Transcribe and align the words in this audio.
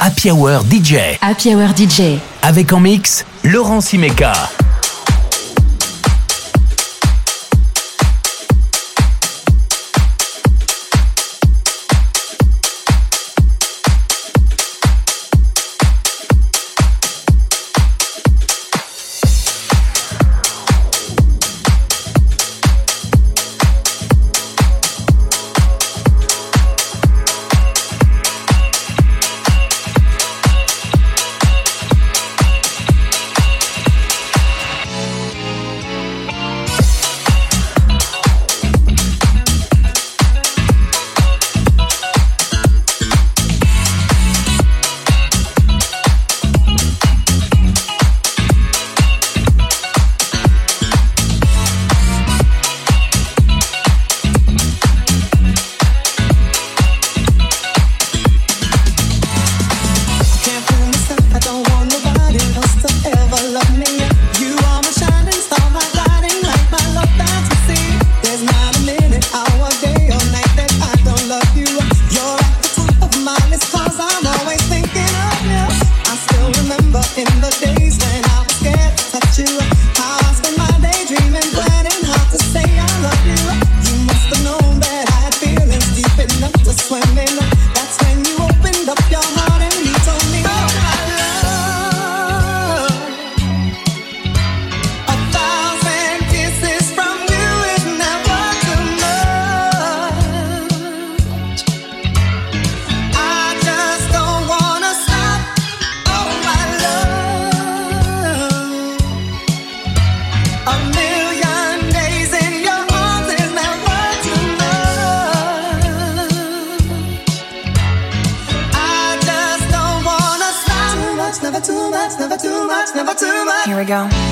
Happy 0.00 0.30
Hour 0.30 0.62
DJ. 0.64 1.18
Happy 1.20 1.54
Hour 1.54 1.68
DJ. 1.76 2.18
Avec 2.42 2.72
en 2.72 2.80
mix, 2.80 3.24
Laurent 3.44 3.80
Simeka. 3.80 4.32
Here 123.72 123.78
we 123.78 123.86
go. 123.86 124.31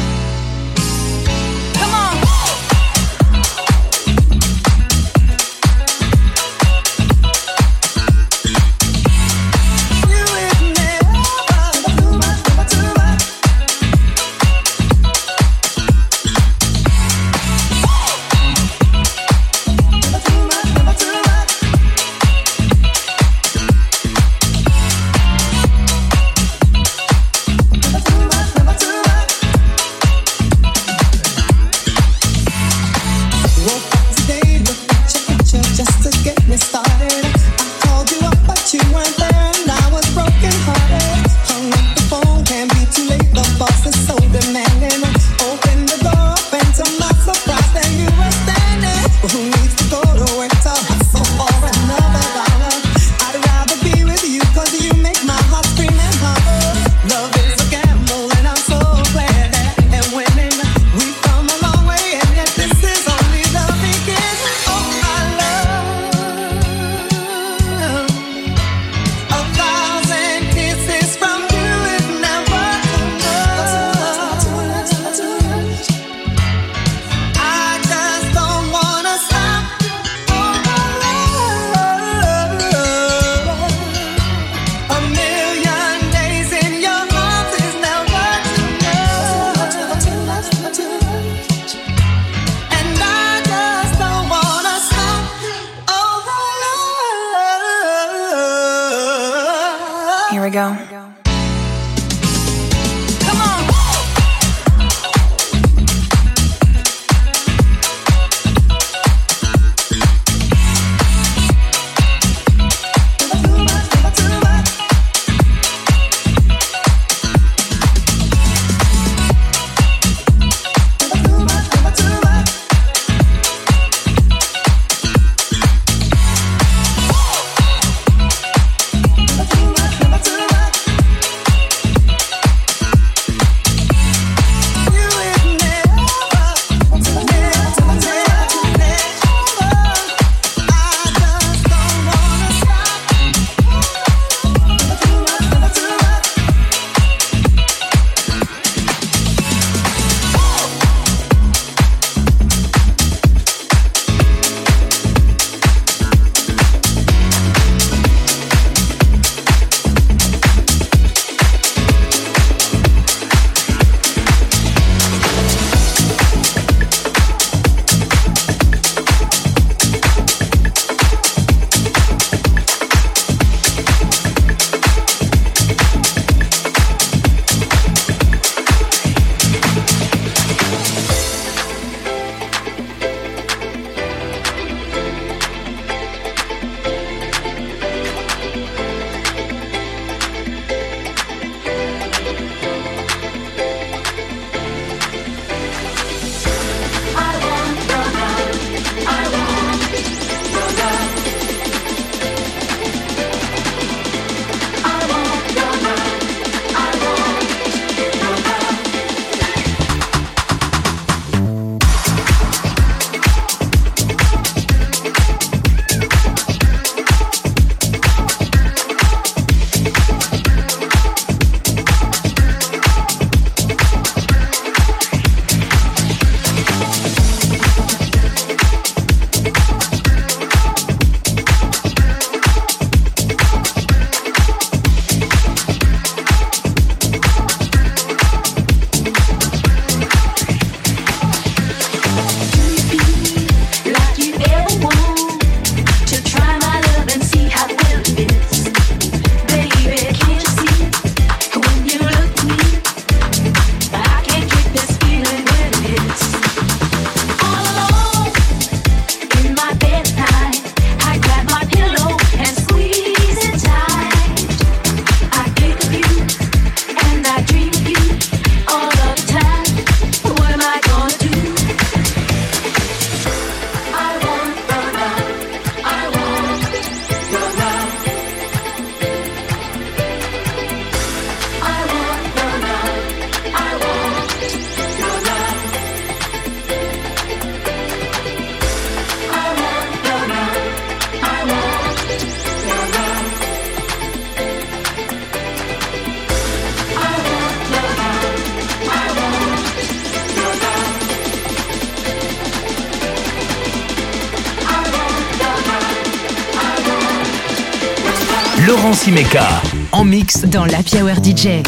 Here 100.31 100.43
we 100.45 100.51
go. 100.51 101.00
En 309.93 310.05
mix 310.05 310.43
dans 310.43 310.65
la 310.65 310.79
Hour 310.79 311.17
DJ. 311.25 311.63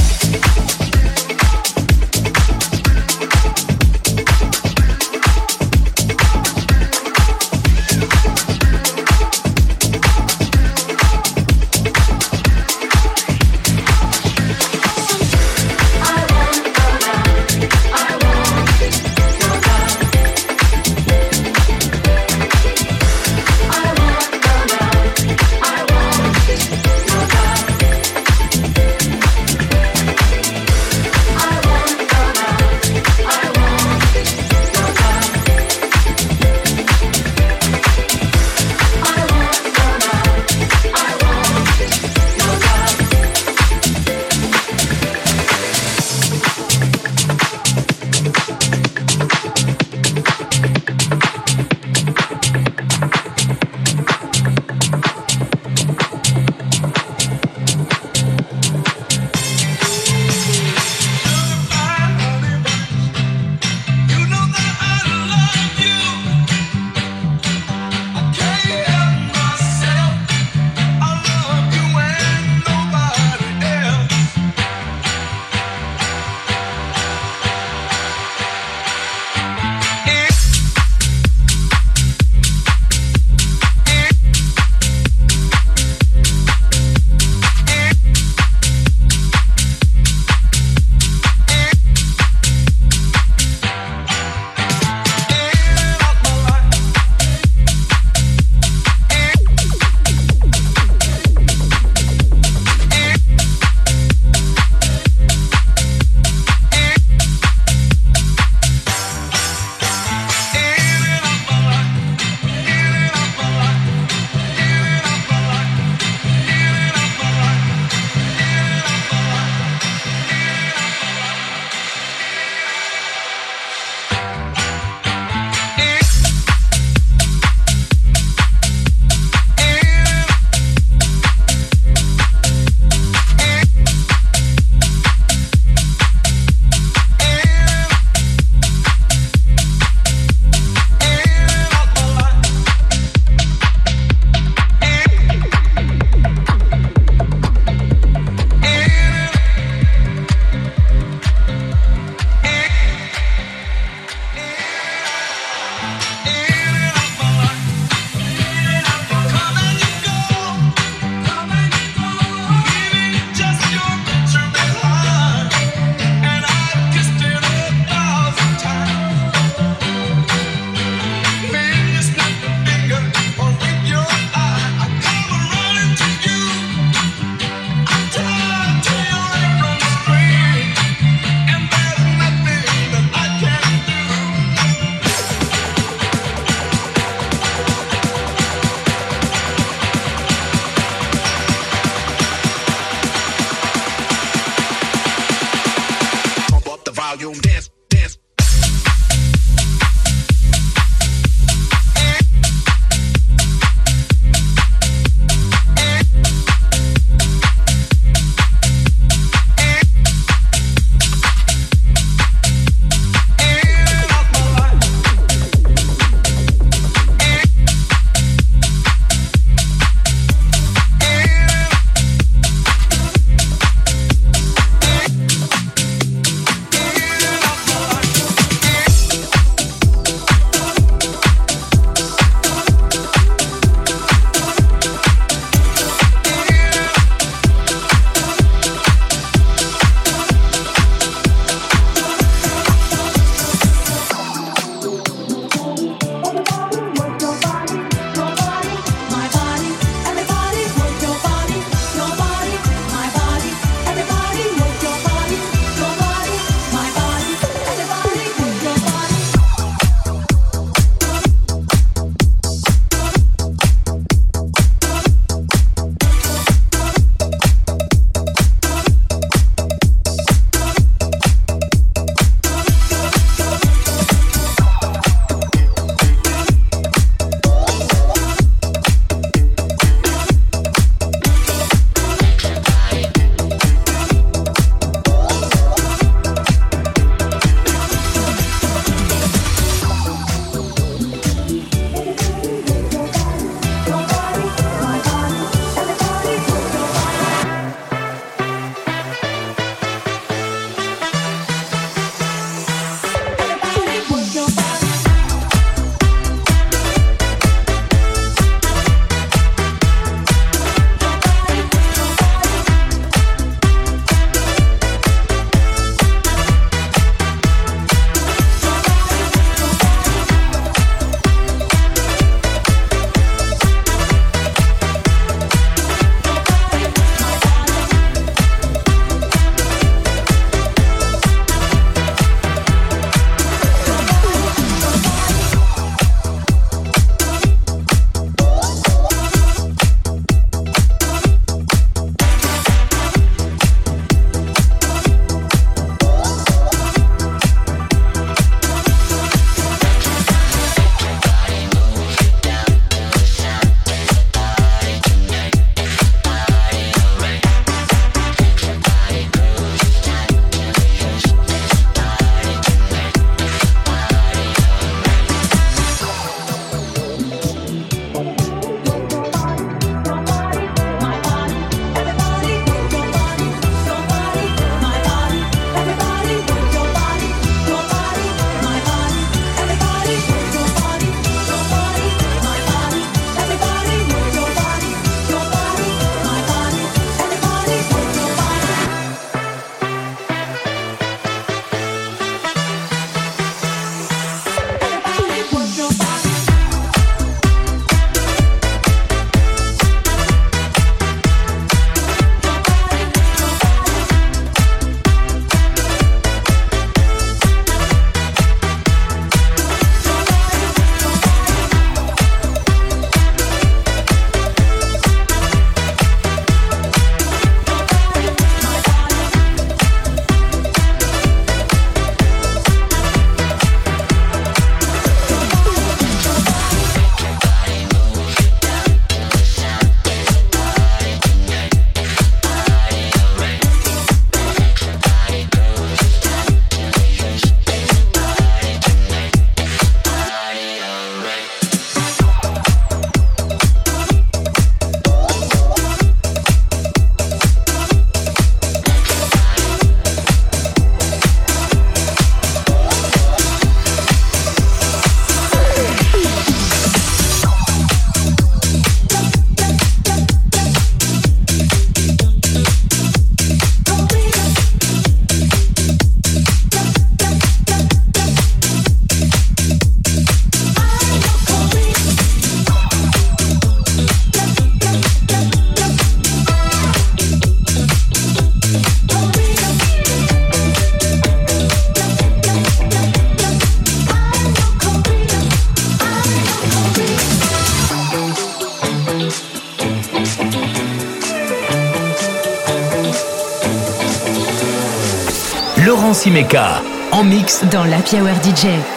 Simeka, 496.22 496.80
en 497.10 497.24
mix 497.24 497.64
dans 497.64 497.82
la 497.82 497.96
Hour 497.96 498.36
DJ. 498.44 498.91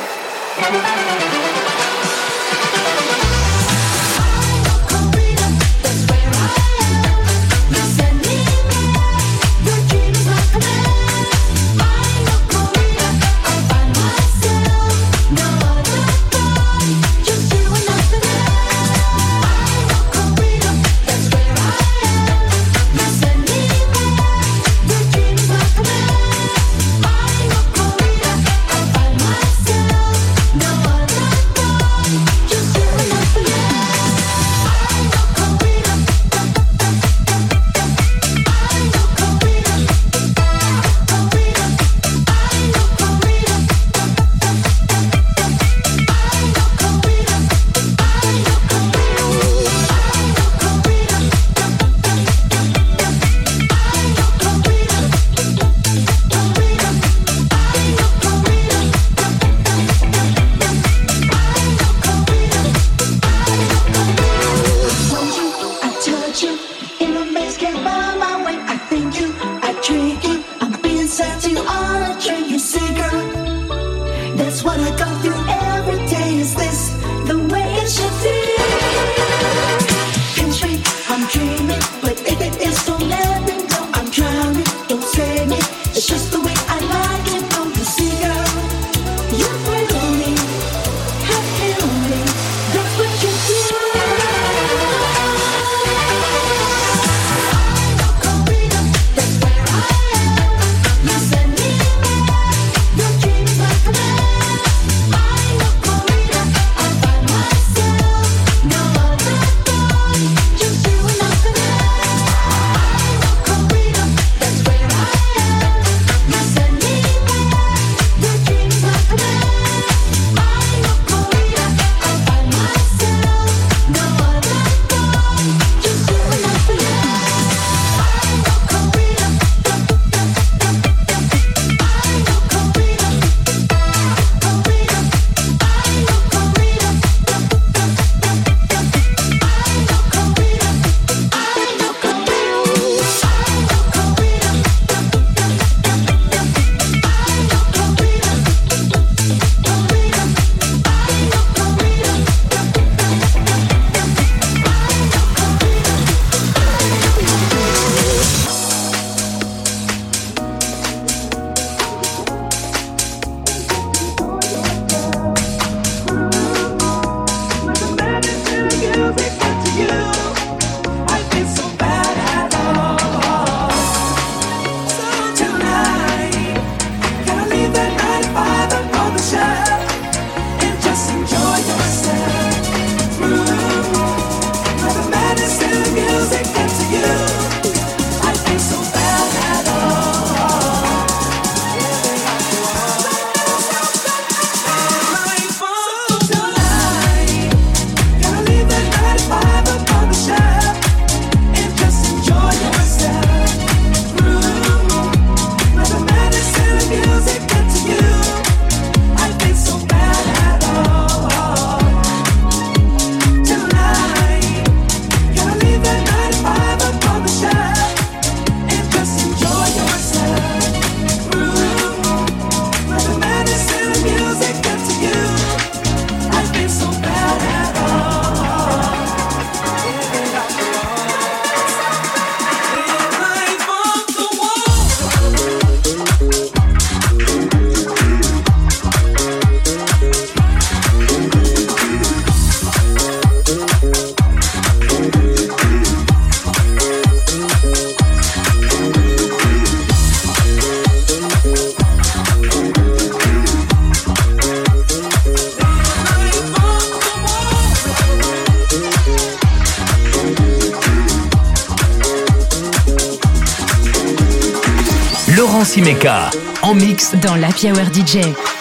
Dans 267.14 267.36
la 267.36 267.50
Hour 267.50 267.94
DJ. 267.94 268.55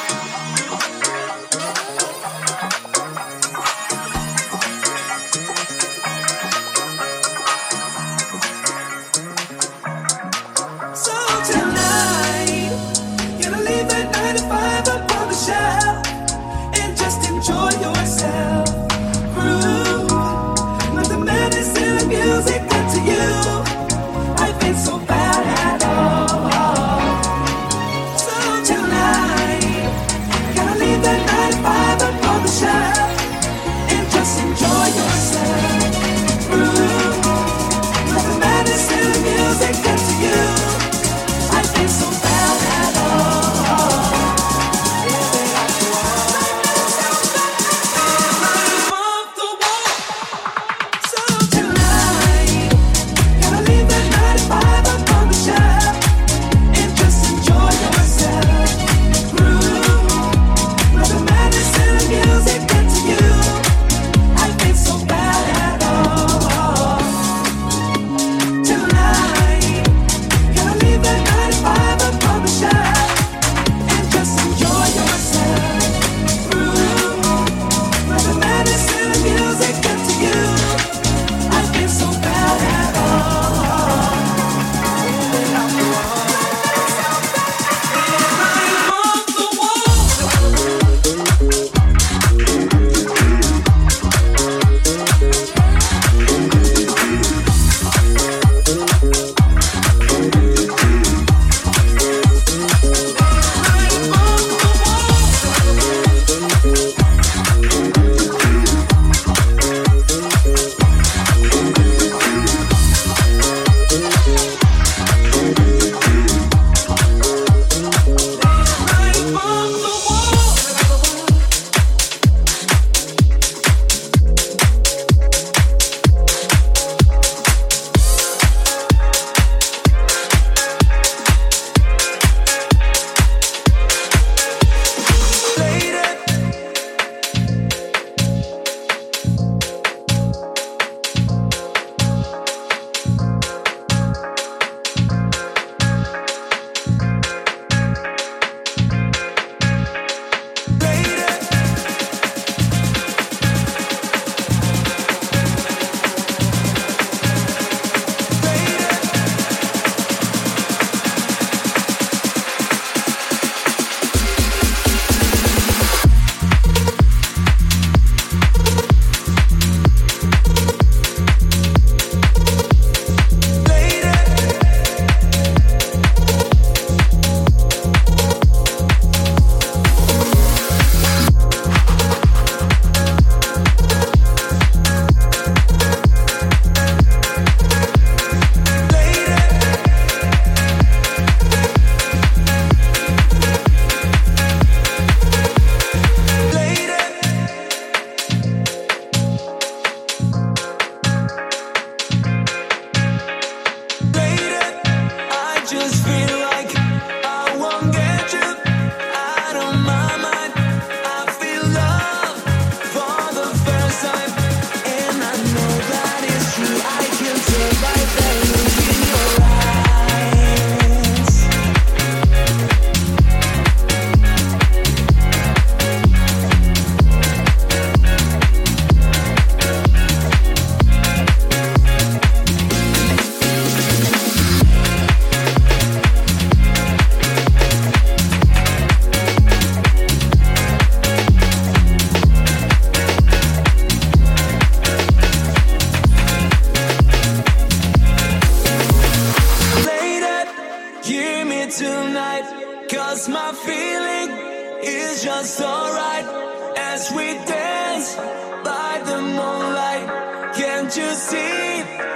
by 258.94 259.02
the 259.02 259.20
moonlight. 259.20 260.54
Can't 260.54 260.96
you 260.96 261.14
see? 261.14 262.13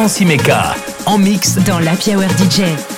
Laurent 0.00 0.08
Simeka 0.08 0.74
en 1.04 1.18
mix 1.18 1.56
dans 1.56 1.78
la 1.78 1.92
Hour 1.92 2.30
DJ. 2.38 2.89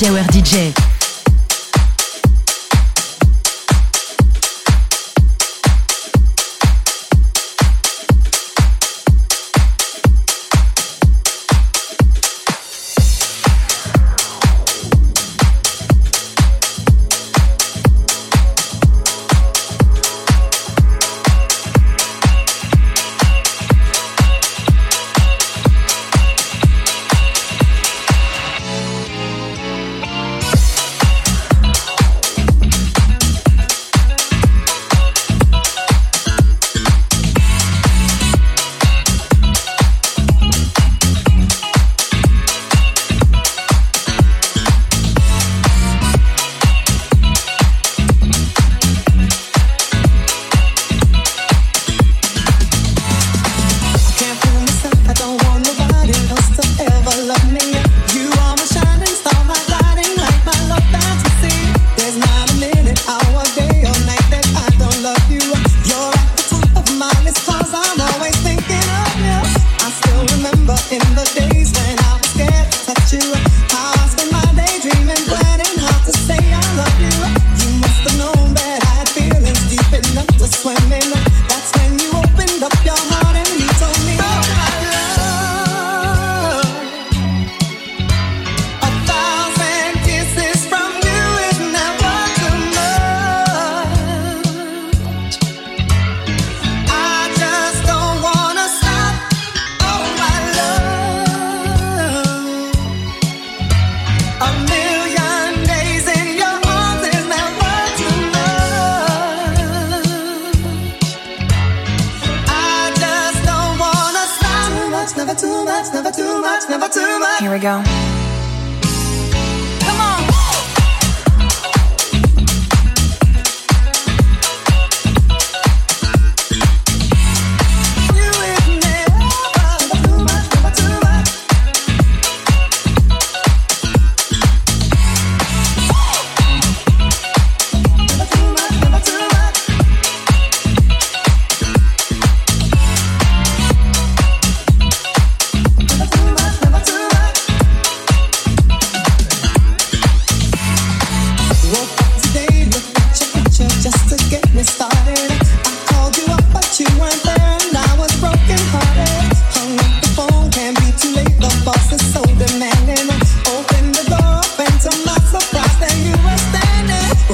Power 0.00 0.24
DJ. 0.32 0.69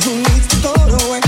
who 0.04 0.16
needs 0.16 0.46
to 0.48 0.56
throw 0.56 0.74
it 0.74 1.02
away? 1.04 1.25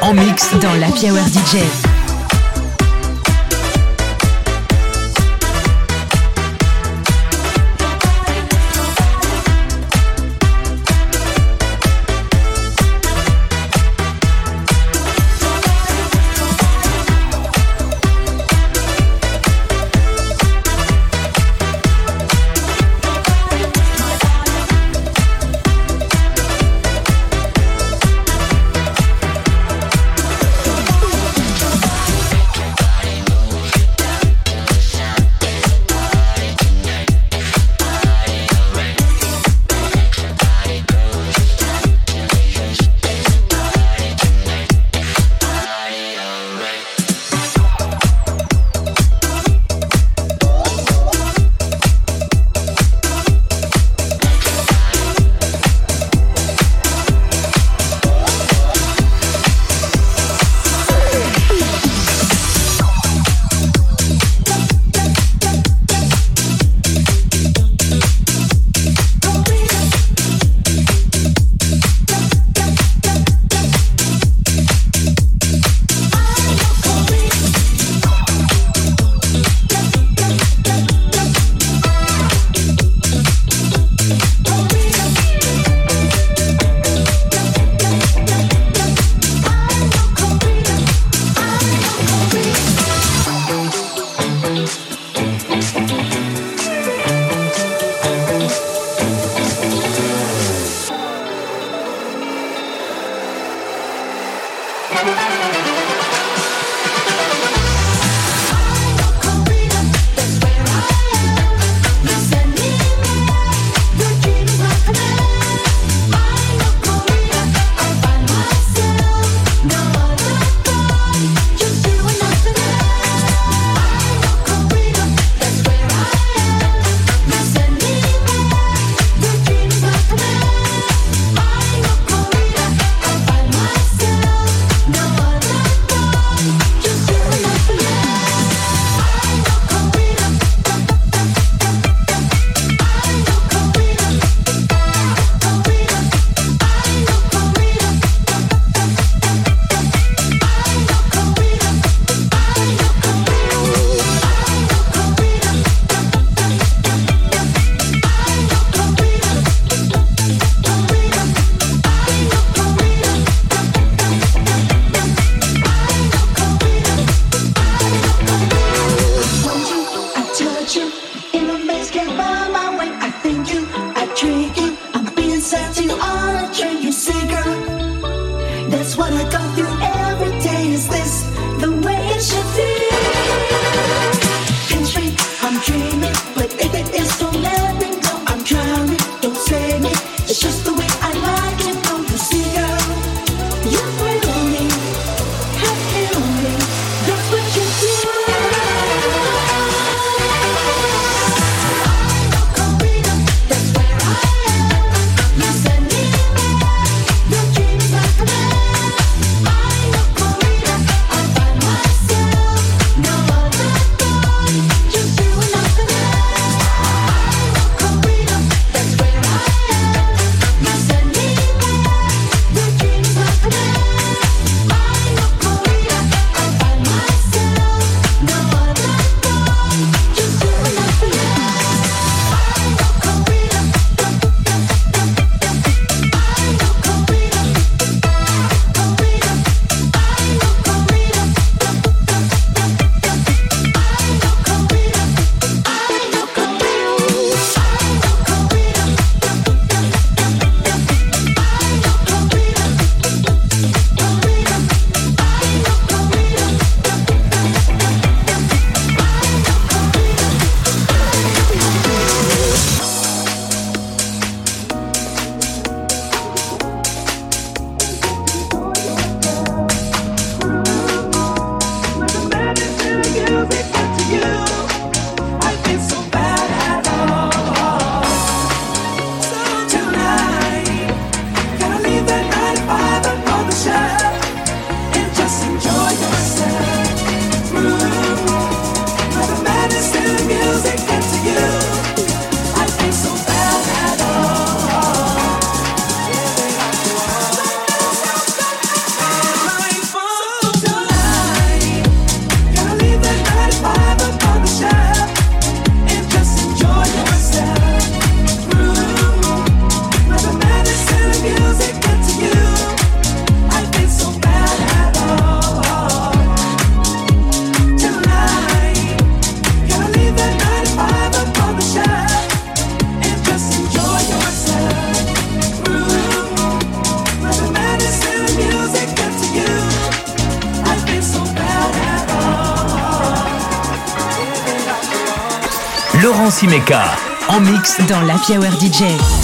En 0.00 0.14
mix 0.14 0.54
dans 0.60 0.74
la 0.74 0.86
Power 0.86 1.22
DJ. 1.26 1.81
Dans 337.88 338.02
la 338.02 338.14
Hour 338.14 338.52
DJ. 338.60 339.21